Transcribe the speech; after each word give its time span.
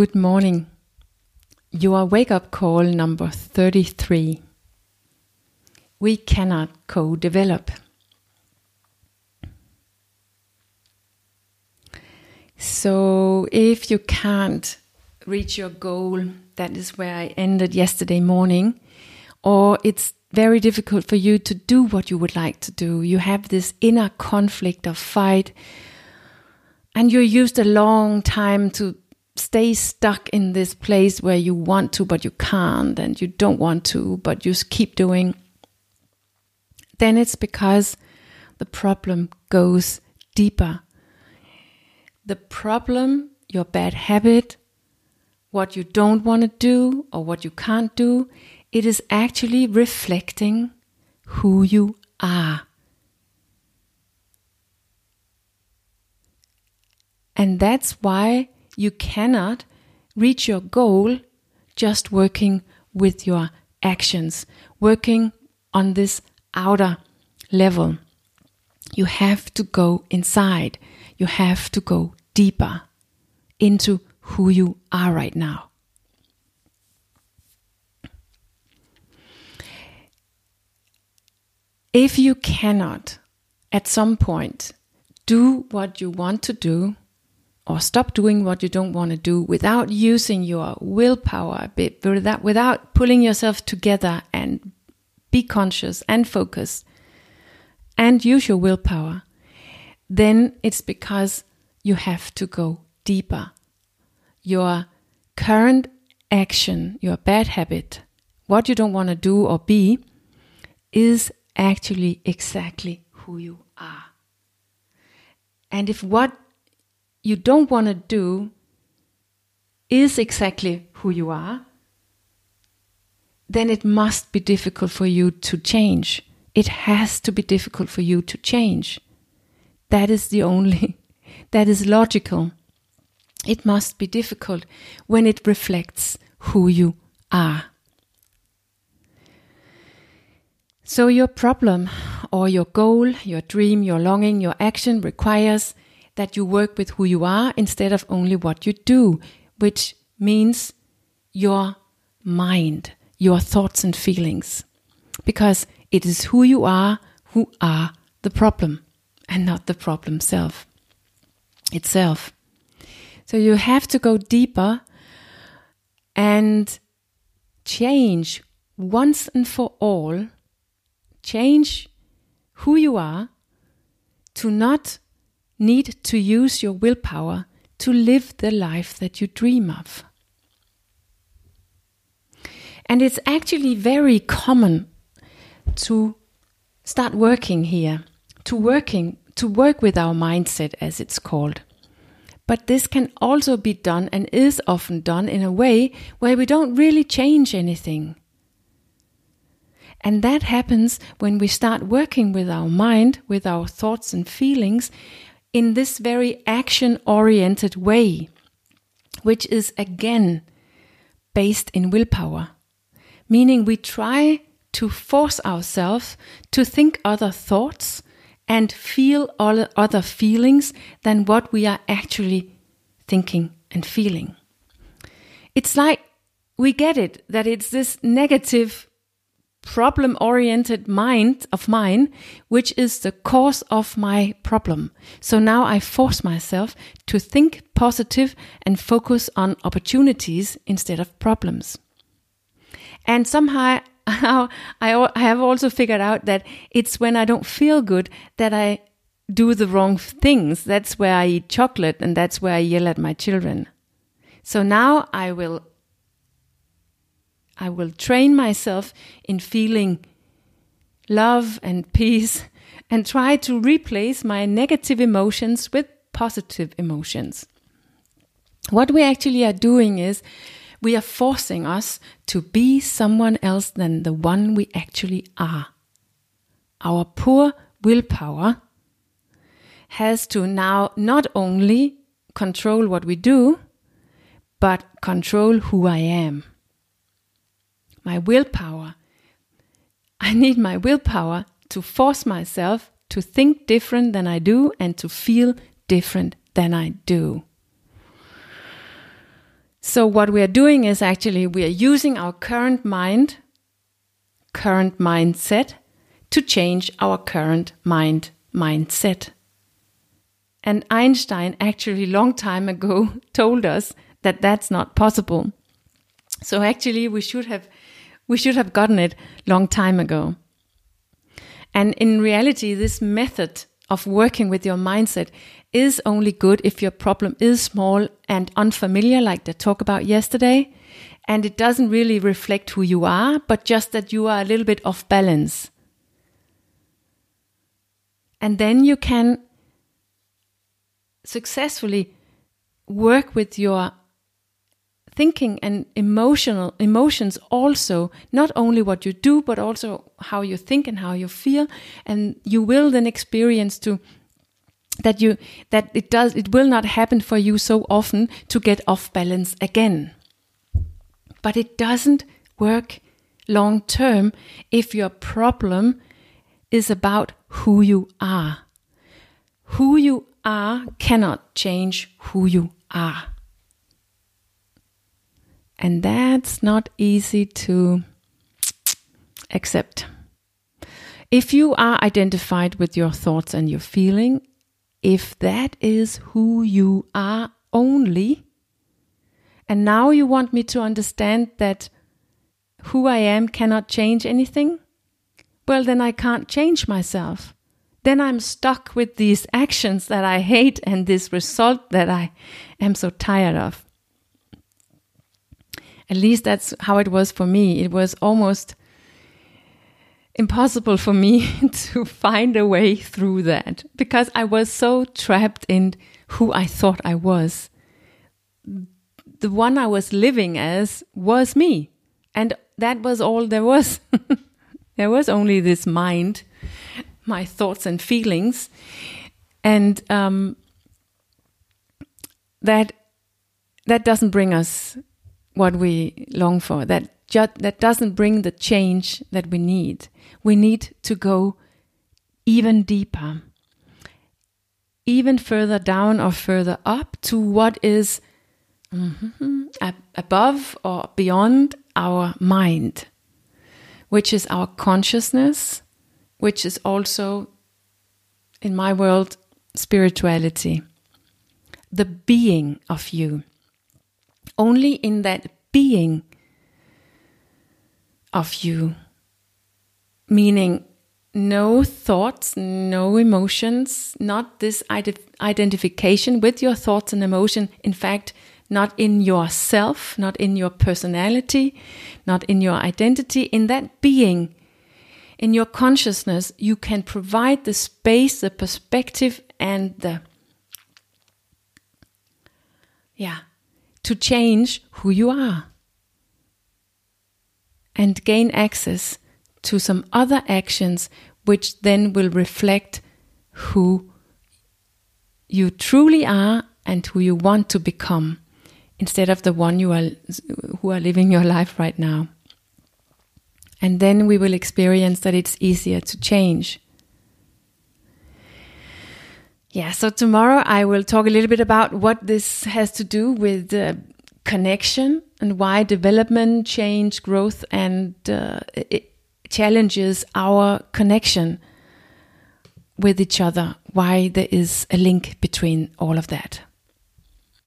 Good 0.00 0.14
morning. 0.14 0.66
Your 1.70 2.06
wake 2.06 2.30
up 2.30 2.50
call 2.50 2.84
number 2.84 3.28
33. 3.28 4.40
We 5.98 6.16
cannot 6.16 6.70
co 6.86 7.16
develop. 7.16 7.70
So, 12.56 13.46
if 13.52 13.90
you 13.90 13.98
can't 13.98 14.78
reach 15.26 15.58
your 15.58 15.68
goal, 15.68 16.24
that 16.56 16.78
is 16.78 16.96
where 16.96 17.14
I 17.14 17.34
ended 17.36 17.74
yesterday 17.74 18.20
morning, 18.20 18.80
or 19.44 19.78
it's 19.84 20.14
very 20.32 20.60
difficult 20.60 21.06
for 21.06 21.16
you 21.16 21.38
to 21.40 21.54
do 21.54 21.82
what 21.82 22.10
you 22.10 22.16
would 22.16 22.34
like 22.34 22.60
to 22.60 22.72
do, 22.72 23.02
you 23.02 23.18
have 23.18 23.50
this 23.50 23.74
inner 23.82 24.08
conflict 24.16 24.86
of 24.86 24.96
fight, 24.96 25.52
and 26.94 27.12
you're 27.12 27.20
used 27.20 27.58
a 27.58 27.64
long 27.64 28.22
time 28.22 28.70
to 28.70 28.96
stay 29.40 29.74
stuck 29.74 30.28
in 30.28 30.52
this 30.52 30.74
place 30.74 31.22
where 31.22 31.36
you 31.36 31.54
want 31.54 31.92
to, 31.94 32.04
but 32.04 32.24
you 32.24 32.30
can't, 32.30 32.98
and 32.98 33.20
you 33.20 33.26
don't 33.26 33.58
want 33.58 33.84
to, 33.86 34.18
but 34.18 34.44
you 34.44 34.54
keep 34.68 34.94
doing, 34.94 35.34
then 36.98 37.16
it's 37.16 37.34
because 37.34 37.96
the 38.58 38.66
problem 38.66 39.30
goes 39.48 40.00
deeper. 40.34 40.80
The 42.24 42.36
problem, 42.36 43.30
your 43.48 43.64
bad 43.64 43.94
habit, 43.94 44.56
what 45.50 45.74
you 45.76 45.82
don't 45.82 46.24
want 46.24 46.42
to 46.42 46.48
do 46.48 47.06
or 47.12 47.24
what 47.24 47.44
you 47.44 47.50
can't 47.50 47.94
do, 47.96 48.28
it 48.70 48.86
is 48.86 49.02
actually 49.10 49.66
reflecting 49.66 50.70
who 51.26 51.62
you 51.62 51.96
are. 52.20 52.62
And 57.34 57.58
that's 57.58 57.92
why 58.02 58.50
you 58.80 58.90
cannot 58.90 59.66
reach 60.16 60.48
your 60.48 60.62
goal 60.62 61.18
just 61.76 62.10
working 62.10 62.62
with 62.94 63.26
your 63.26 63.50
actions, 63.82 64.46
working 64.80 65.32
on 65.74 65.92
this 65.92 66.22
outer 66.54 66.96
level. 67.52 67.98
You 68.94 69.04
have 69.04 69.52
to 69.52 69.64
go 69.64 70.04
inside. 70.08 70.78
You 71.18 71.26
have 71.26 71.70
to 71.72 71.82
go 71.82 72.14
deeper 72.32 72.80
into 73.58 74.00
who 74.20 74.48
you 74.48 74.78
are 74.90 75.12
right 75.12 75.36
now. 75.36 75.68
If 81.92 82.18
you 82.18 82.34
cannot 82.34 83.18
at 83.70 83.86
some 83.86 84.16
point 84.16 84.72
do 85.26 85.66
what 85.70 86.00
you 86.00 86.08
want 86.08 86.40
to 86.44 86.54
do 86.54 86.96
or 87.70 87.78
stop 87.78 88.14
doing 88.14 88.42
what 88.42 88.64
you 88.64 88.68
don't 88.68 88.92
want 88.92 89.12
to 89.12 89.16
do 89.16 89.42
without 89.42 89.90
using 89.90 90.42
your 90.42 90.76
willpower 90.80 91.70
without, 91.76 92.42
without 92.42 92.94
pulling 92.94 93.22
yourself 93.22 93.64
together 93.64 94.22
and 94.32 94.72
be 95.30 95.44
conscious 95.44 96.02
and 96.08 96.26
focused 96.26 96.84
and 97.96 98.24
use 98.24 98.48
your 98.48 98.56
willpower, 98.56 99.22
then 100.08 100.52
it's 100.64 100.80
because 100.80 101.44
you 101.84 101.94
have 101.94 102.34
to 102.34 102.46
go 102.46 102.80
deeper. 103.04 103.52
Your 104.42 104.86
current 105.36 105.86
action, 106.32 106.98
your 107.00 107.18
bad 107.18 107.46
habit, 107.46 108.02
what 108.48 108.68
you 108.68 108.74
don't 108.74 108.92
want 108.92 109.10
to 109.10 109.14
do 109.14 109.46
or 109.46 109.60
be, 109.60 110.00
is 110.90 111.30
actually 111.56 112.20
exactly 112.24 113.04
who 113.12 113.38
you 113.38 113.60
are. 113.78 114.06
And 115.70 115.88
if 115.88 116.02
what 116.02 116.36
you 117.22 117.36
don't 117.36 117.70
want 117.70 117.86
to 117.86 117.94
do 117.94 118.50
is 119.88 120.18
exactly 120.18 120.88
who 120.94 121.10
you 121.10 121.30
are, 121.30 121.66
then 123.48 123.68
it 123.68 123.84
must 123.84 124.30
be 124.32 124.40
difficult 124.40 124.90
for 124.90 125.06
you 125.06 125.30
to 125.30 125.58
change. 125.58 126.22
It 126.54 126.68
has 126.68 127.20
to 127.20 127.32
be 127.32 127.42
difficult 127.42 127.88
for 127.88 128.00
you 128.00 128.22
to 128.22 128.38
change. 128.38 129.00
That 129.88 130.08
is 130.08 130.28
the 130.28 130.42
only, 130.42 130.96
that 131.50 131.68
is 131.68 131.86
logical. 131.86 132.52
It 133.46 133.64
must 133.64 133.98
be 133.98 134.06
difficult 134.06 134.66
when 135.06 135.26
it 135.26 135.46
reflects 135.46 136.18
who 136.38 136.68
you 136.68 136.94
are. 137.32 137.64
So, 140.84 141.06
your 141.06 141.28
problem 141.28 141.88
or 142.32 142.48
your 142.48 142.64
goal, 142.64 143.08
your 143.22 143.40
dream, 143.42 143.82
your 143.82 143.98
longing, 143.98 144.40
your 144.40 144.54
action 144.58 145.00
requires 145.00 145.74
that 146.20 146.36
you 146.36 146.44
work 146.44 146.76
with 146.76 146.90
who 146.90 147.04
you 147.04 147.24
are 147.24 147.54
instead 147.56 147.94
of 147.94 148.04
only 148.10 148.36
what 148.36 148.66
you 148.66 148.74
do, 148.74 149.18
which 149.58 149.96
means 150.18 150.74
your 151.32 151.76
mind, 152.22 152.92
your 153.16 153.40
thoughts 153.40 153.82
and 153.84 153.96
feelings. 153.96 154.62
Because 155.24 155.66
it 155.90 156.04
is 156.04 156.24
who 156.24 156.42
you 156.42 156.66
are 156.66 156.98
who 157.32 157.50
are 157.62 157.94
the 158.20 158.28
problem 158.28 158.84
and 159.30 159.46
not 159.46 159.64
the 159.64 159.72
problem 159.72 160.20
self 160.20 160.66
itself. 161.72 162.34
So 163.24 163.38
you 163.38 163.54
have 163.54 163.86
to 163.88 163.98
go 163.98 164.18
deeper 164.18 164.82
and 166.14 166.78
change 167.64 168.42
once 168.76 169.28
and 169.28 169.48
for 169.48 169.72
all 169.78 170.26
change 171.22 171.88
who 172.60 172.76
you 172.76 172.98
are 172.98 173.30
to 174.34 174.50
not 174.50 174.98
need 175.60 176.02
to 176.04 176.18
use 176.18 176.62
your 176.62 176.72
willpower 176.72 177.46
to 177.78 177.92
live 177.92 178.36
the 178.38 178.50
life 178.50 178.98
that 178.98 179.20
you 179.20 179.26
dream 179.26 179.70
of. 179.70 180.04
And 182.86 183.02
it's 183.02 183.20
actually 183.26 183.74
very 183.76 184.18
common 184.18 184.88
to 185.76 186.16
start 186.84 187.14
working 187.14 187.64
here, 187.64 188.04
to 188.44 188.56
working 188.56 189.18
to 189.36 189.46
work 189.46 189.80
with 189.80 189.96
our 189.96 190.12
mindset 190.12 190.74
as 190.80 191.00
it's 191.00 191.18
called. 191.18 191.62
But 192.46 192.66
this 192.66 192.86
can 192.86 193.12
also 193.20 193.56
be 193.56 193.74
done 193.74 194.08
and 194.12 194.28
is 194.32 194.60
often 194.66 195.00
done 195.00 195.28
in 195.28 195.42
a 195.42 195.52
way 195.52 195.92
where 196.18 196.36
we 196.36 196.46
don't 196.46 196.74
really 196.74 197.04
change 197.04 197.54
anything. 197.54 198.16
And 200.00 200.22
that 200.22 200.42
happens 200.42 200.98
when 201.20 201.38
we 201.38 201.46
start 201.46 201.84
working 201.84 202.32
with 202.32 202.50
our 202.50 202.68
mind, 202.68 203.20
with 203.28 203.46
our 203.46 203.68
thoughts 203.68 204.12
and 204.12 204.28
feelings 204.28 204.90
in 205.52 205.74
this 205.74 205.98
very 205.98 206.42
action 206.46 206.98
oriented 207.06 207.76
way, 207.76 208.28
which 209.22 209.46
is 209.46 209.72
again 209.76 210.42
based 211.34 211.70
in 211.72 211.90
willpower, 211.90 212.50
meaning 213.28 213.64
we 213.64 213.76
try 213.76 214.40
to 214.72 214.88
force 214.88 215.40
ourselves 215.44 216.16
to 216.52 216.64
think 216.64 217.00
other 217.04 217.30
thoughts 217.30 218.02
and 218.48 218.72
feel 218.72 219.30
other 219.38 220.02
feelings 220.02 220.72
than 221.02 221.24
what 221.24 221.52
we 221.52 221.66
are 221.66 221.80
actually 221.88 222.52
thinking 223.06 223.52
and 223.70 223.86
feeling. 223.86 224.34
It's 225.54 225.76
like 225.76 226.00
we 226.56 226.72
get 226.72 226.98
it 226.98 227.24
that 227.28 227.46
it's 227.46 227.70
this 227.70 227.98
negative 228.02 228.88
problem 229.62 230.16
oriented 230.20 230.88
mind 230.88 231.46
of 231.52 231.68
mine, 231.68 232.12
which 232.48 232.72
is 232.76 233.00
the 233.00 233.12
cause 233.12 233.62
of 233.70 233.96
my 233.96 234.34
problem. 234.42 234.90
So 235.20 235.38
now 235.38 235.64
I 235.64 235.80
force 235.80 236.24
myself 236.24 236.74
to 237.06 237.18
think 237.18 237.62
positive 237.74 238.34
and 238.62 238.78
focus 238.78 239.30
on 239.36 239.56
opportunities 239.64 240.56
instead 240.66 241.00
of 241.00 241.18
problems. 241.18 241.78
And 243.06 243.26
somehow 243.26 243.80
I 244.06 245.10
have 245.16 245.40
also 245.40 245.70
figured 245.70 246.00
out 246.00 246.26
that 246.26 246.46
it's 246.70 246.98
when 246.98 247.16
I 247.16 247.24
don't 247.24 247.46
feel 247.46 247.82
good 247.82 248.10
that 248.36 248.52
I 248.52 248.80
do 249.32 249.54
the 249.54 249.66
wrong 249.66 249.96
things. 249.96 250.64
That's 250.64 250.98
where 250.98 251.14
I 251.14 251.26
eat 251.26 251.48
chocolate 251.48 251.96
and 252.00 252.16
that's 252.16 252.42
where 252.42 252.54
I 252.54 252.58
yell 252.58 252.88
at 252.88 252.98
my 252.98 253.12
children. 253.12 253.68
So 254.42 254.62
now 254.62 255.08
I 255.12 255.32
will 255.32 255.62
I 257.60 257.68
will 257.68 257.90
train 257.90 258.34
myself 258.34 258.94
in 259.24 259.38
feeling 259.38 260.02
love 261.10 261.60
and 261.62 261.92
peace 261.92 262.44
and 262.90 263.04
try 263.04 263.36
to 263.36 263.60
replace 263.60 264.24
my 264.24 264.46
negative 264.46 264.98
emotions 264.98 265.70
with 265.70 265.86
positive 266.14 266.72
emotions. 266.78 267.46
What 268.70 268.90
we 268.90 269.02
actually 269.02 269.44
are 269.44 269.52
doing 269.52 269.98
is 269.98 270.22
we 270.80 270.96
are 270.96 271.02
forcing 271.02 271.66
us 271.66 272.00
to 272.26 272.40
be 272.40 272.80
someone 272.80 273.38
else 273.42 273.70
than 273.70 274.04
the 274.04 274.14
one 274.14 274.54
we 274.54 274.70
actually 274.74 275.26
are. 275.36 275.66
Our 276.82 277.04
poor 277.04 277.52
willpower 277.82 278.62
has 279.88 280.26
to 280.28 280.46
now 280.46 280.92
not 280.96 281.26
only 281.34 281.98
control 282.34 282.88
what 282.88 283.04
we 283.04 283.16
do, 283.16 283.58
but 284.60 284.84
control 285.02 285.58
who 285.58 285.86
I 285.86 285.98
am 285.98 286.44
my 288.04 288.18
willpower. 288.18 288.94
I 290.20 290.34
need 290.34 290.58
my 290.58 290.76
willpower 290.76 291.46
to 291.70 291.82
force 291.82 292.26
myself 292.26 292.90
to 293.10 293.20
think 293.20 293.66
different 293.66 294.12
than 294.12 294.26
I 294.26 294.38
do 294.38 294.72
and 294.78 294.96
to 294.98 295.08
feel 295.08 295.54
different 295.88 296.36
than 296.54 296.74
I 296.74 296.90
do. 297.06 297.44
So, 299.80 300.06
what 300.06 300.30
we 300.30 300.42
are 300.42 300.46
doing 300.46 300.84
is 300.84 301.00
actually 301.00 301.46
we 301.46 301.64
are 301.64 301.78
using 301.90 302.18
our 302.18 302.32
current 302.32 302.84
mind, 302.84 303.38
current 304.52 304.98
mindset, 304.98 305.74
to 306.30 306.42
change 306.42 306.90
our 307.00 307.16
current 307.18 307.72
mind 307.82 308.30
mindset. 308.54 309.30
And 310.62 310.84
Einstein 310.90 311.56
actually 311.60 312.06
long 312.06 312.34
time 312.34 312.68
ago 312.68 313.14
told 313.32 313.64
us 313.64 313.94
that 314.22 314.42
that's 314.42 314.70
not 314.70 314.94
possible. 314.94 315.52
So 316.42 316.62
actually 316.62 317.08
we 317.08 317.20
should 317.20 317.46
have 317.46 317.68
we 318.30 318.36
should 318.36 318.54
have 318.54 318.72
gotten 318.72 319.00
it 319.00 319.16
long 319.44 319.66
time 319.66 319.98
ago. 319.98 320.36
And 321.74 321.94
in 321.94 322.20
reality 322.20 322.74
this 322.74 323.02
method 323.02 323.64
of 323.88 324.06
working 324.06 324.48
with 324.48 324.64
your 324.64 324.76
mindset 324.76 325.30
is 325.72 326.00
only 326.06 326.30
good 326.30 326.60
if 326.62 326.80
your 326.80 326.92
problem 326.92 327.34
is 327.40 327.60
small 327.60 328.06
and 328.28 328.52
unfamiliar 328.54 329.20
like 329.20 329.44
the 329.44 329.52
talk 329.52 329.80
about 329.80 330.06
yesterday 330.06 330.72
and 331.26 331.44
it 331.44 331.56
doesn't 331.56 331.90
really 331.90 332.20
reflect 332.20 332.70
who 332.70 332.82
you 332.82 333.04
are 333.04 333.40
but 333.48 333.64
just 333.64 333.90
that 333.90 334.12
you 334.12 334.28
are 334.28 334.42
a 334.42 334.44
little 334.44 334.64
bit 334.64 334.80
off 334.84 335.08
balance. 335.08 335.72
And 338.40 338.58
then 338.58 338.84
you 338.84 338.96
can 338.96 339.42
successfully 341.24 342.14
work 342.86 343.34
with 343.34 343.58
your 343.58 343.90
thinking 345.20 345.58
and 345.62 345.84
emotional 345.96 346.72
emotions 346.78 347.38
also 347.50 348.10
not 348.32 348.50
only 348.56 348.80
what 348.80 349.04
you 349.04 349.12
do 349.12 349.42
but 349.42 349.58
also 349.58 350.10
how 350.18 350.40
you 350.40 350.56
think 350.56 350.88
and 350.88 350.98
how 351.00 351.12
you 351.12 351.28
feel. 351.28 351.66
And 352.06 352.40
you 352.42 352.62
will 352.62 352.90
then 352.90 353.06
experience 353.06 353.78
to 353.80 353.98
that 355.04 355.20
you 355.20 355.36
that 355.68 355.90
it 355.92 356.10
does 356.10 356.34
it 356.34 356.54
will 356.54 356.66
not 356.66 356.84
happen 356.84 357.20
for 357.20 357.36
you 357.36 357.58
so 357.58 357.84
often 357.90 358.30
to 358.48 358.58
get 358.58 358.80
off 358.86 359.12
balance 359.12 359.54
again. 359.60 360.10
But 361.42 361.54
it 361.56 361.76
doesn't 361.76 362.24
work 362.58 363.00
long 363.46 363.82
term 363.82 364.32
if 364.70 364.94
your 364.94 365.10
problem 365.10 366.00
is 366.70 366.90
about 366.90 367.32
who 367.48 367.82
you 367.82 368.08
are. 368.22 368.58
Who 369.76 369.98
you 369.98 370.28
are 370.46 370.86
cannot 370.98 371.54
change 371.54 372.10
who 372.18 372.46
you 372.46 372.70
are. 372.90 373.39
And 375.80 376.02
that's 376.02 376.62
not 376.62 376.88
easy 376.98 377.46
to 377.46 378.04
accept. 379.50 380.06
If 381.30 381.52
you 381.52 381.74
are 381.74 381.98
identified 382.02 382.76
with 382.76 382.96
your 382.96 383.10
thoughts 383.10 383.54
and 383.54 383.68
your 383.68 383.80
feeling, 383.80 384.46
if 385.02 385.38
that 385.38 385.76
is 385.80 386.18
who 386.18 386.62
you 386.62 387.06
are 387.14 387.50
only, 387.72 388.44
and 389.68 389.84
now 389.84 390.10
you 390.10 390.26
want 390.26 390.52
me 390.52 390.62
to 390.64 390.80
understand 390.80 391.50
that 391.58 391.88
who 392.84 393.06
I 393.06 393.18
am 393.18 393.48
cannot 393.48 393.88
change 393.88 394.26
anything, 394.26 394.78
well, 395.66 395.82
then 395.84 396.00
I 396.00 396.12
can't 396.12 396.46
change 396.46 396.86
myself 396.86 397.54
then 398.02 398.20
I'm 398.20 398.40
stuck 398.40 398.94
with 398.94 399.16
these 399.16 399.46
actions 399.52 400.06
that 400.08 400.24
I 400.24 400.40
hate 400.40 400.80
and 400.84 401.06
this 401.06 401.32
result 401.32 401.90
that 401.90 402.08
I 402.08 402.32
am 402.80 402.94
so 402.94 403.10
tired 403.10 403.56
of. 403.56 403.84
At 406.10 406.16
least 406.16 406.44
that's 406.44 406.74
how 406.80 406.98
it 406.98 407.08
was 407.08 407.32
for 407.32 407.46
me. 407.46 407.82
It 407.82 407.92
was 407.92 408.14
almost 408.20 408.74
impossible 410.34 410.96
for 410.96 411.14
me 411.14 411.48
to 411.72 412.04
find 412.04 412.56
a 412.56 412.66
way 412.66 412.96
through 412.96 413.44
that 413.44 413.84
because 413.96 414.28
I 414.34 414.44
was 414.44 414.70
so 414.70 415.04
trapped 415.04 415.64
in 415.68 415.94
who 416.28 416.52
I 416.52 416.66
thought 416.66 417.00
I 417.04 417.14
was. 417.14 417.70
The 418.64 419.50
one 419.50 419.78
I 419.78 419.86
was 419.86 420.12
living 420.12 420.58
as 420.58 421.02
was 421.14 421.56
me. 421.56 421.90
And 422.34 422.54
that 422.76 423.00
was 423.00 423.20
all 423.20 423.46
there 423.46 423.64
was. 423.64 424.00
there 424.96 425.10
was 425.10 425.28
only 425.28 425.60
this 425.60 425.86
mind 425.86 426.42
my 427.26 427.44
thoughts 427.44 427.86
and 427.86 428.02
feelings, 428.02 428.68
and 429.62 430.02
um, 430.10 430.56
that 432.60 432.92
that 433.86 434.04
doesn't 434.04 434.30
bring 434.30 434.52
us 434.52 434.98
what 435.60 435.76
we 435.76 436.26
long 436.30 436.60
for. 436.60 436.84
That 436.84 437.04
that 437.32 437.78
doesn't 437.78 438.16
bring 438.16 438.42
the 438.42 438.50
change 438.50 439.22
that 439.30 439.46
we 439.46 439.58
need. 439.58 440.08
We 440.42 440.56
need 440.56 440.94
to 441.02 441.14
go 441.14 441.56
even 442.44 442.82
deeper, 442.82 443.42
even 445.06 445.38
further 445.38 445.78
down 445.78 446.20
or 446.20 446.32
further 446.32 446.78
up 446.84 447.16
to 447.28 447.38
what 447.38 447.78
is 447.82 448.20
mm-hmm, 448.92 449.66
ab- 449.80 450.02
above 450.16 450.76
or 450.82 451.10
beyond 451.14 451.76
our 451.94 452.34
mind, 452.40 453.06
which 454.08 454.32
is 454.32 454.46
our 454.46 454.66
consciousness 454.66 455.82
which 456.40 456.64
is 456.64 456.80
also, 456.84 457.48
in 458.60 458.74
my 458.74 458.92
world, 458.92 459.36
spirituality. 459.74 460.82
The 461.92 462.06
being 462.06 462.80
of 462.88 463.10
you. 463.10 463.44
Only 464.60 464.92
in 464.92 465.22
that 465.22 465.46
being 465.72 466.22
of 468.32 468.62
you, 468.62 468.94
meaning 470.28 470.84
no 471.32 471.82
thoughts, 471.82 472.56
no 472.56 473.16
emotions, 473.16 474.16
not 474.20 474.60
this 474.60 474.82
identification 475.40 476.40
with 476.40 476.60
your 476.60 476.74
thoughts 476.74 477.14
and 477.14 477.24
emotion. 477.24 477.70
In 477.82 477.94
fact, 477.94 478.34
not 478.68 478.92
in 478.98 479.22
yourself, 479.22 480.18
not 480.18 480.36
in 480.36 480.56
your 480.56 480.70
personality, 480.70 481.74
not 482.26 482.44
in 482.44 482.60
your 482.60 482.74
identity, 482.74 483.44
in 483.44 483.66
that 483.68 484.00
being 484.02 484.54
in 485.40 485.54
your 485.54 485.64
consciousness, 485.64 486.52
you 486.58 486.76
can 486.76 487.02
provide 487.02 487.64
the 487.64 487.72
space, 487.72 488.42
the 488.42 488.50
perspective, 488.50 489.40
and 489.58 489.98
the 489.98 490.20
yeah, 493.16 493.38
to 494.10 494.16
change 494.16 494.82
who 494.90 495.10
you 495.10 495.30
are 495.30 495.66
and 497.94 498.24
gain 498.24 498.50
access 498.50 499.18
to 499.62 499.78
some 499.78 500.04
other 500.12 500.42
actions 500.48 501.08
which 501.44 501.80
then 501.82 502.12
will 502.12 502.28
reflect 502.30 503.00
who 503.52 504.10
you 505.48 505.70
truly 505.70 506.26
are 506.26 506.64
and 506.84 507.06
who 507.06 507.20
you 507.20 507.36
want 507.36 507.68
to 507.68 507.78
become 507.78 508.40
instead 508.98 509.28
of 509.28 509.42
the 509.42 509.52
one 509.52 509.78
you 509.78 509.92
are 509.92 510.10
who 510.80 510.90
are 510.90 510.98
living 510.98 511.30
your 511.30 511.44
life 511.44 511.78
right 511.78 511.96
now 511.96 512.26
and 513.80 514.00
then 514.00 514.26
we 514.26 514.38
will 514.38 514.54
experience 514.54 515.20
that 515.20 515.34
it's 515.34 515.56
easier 515.60 516.00
to 516.00 516.20
change. 516.20 516.80
Yeah, 519.72 519.92
so 519.92 520.10
tomorrow 520.10 520.62
I 520.66 520.84
will 520.84 521.04
talk 521.04 521.26
a 521.26 521.30
little 521.30 521.48
bit 521.48 521.60
about 521.60 521.94
what 521.94 522.26
this 522.26 522.64
has 522.64 522.90
to 522.92 523.04
do 523.04 523.30
with 523.30 523.72
uh, 523.72 523.94
connection 524.44 525.22
and 525.40 525.60
why 525.60 525.84
development, 525.84 526.66
change, 526.66 527.22
growth, 527.22 527.64
and 527.70 528.14
uh, 528.28 528.60
challenges 529.48 530.24
our 530.34 530.80
connection 530.90 531.60
with 532.98 533.20
each 533.20 533.40
other, 533.40 533.76
why 533.92 534.28
there 534.28 534.48
is 534.50 534.86
a 534.90 534.96
link 534.96 535.40
between 535.40 535.90
all 535.98 536.18
of 536.18 536.26
that. 536.28 536.60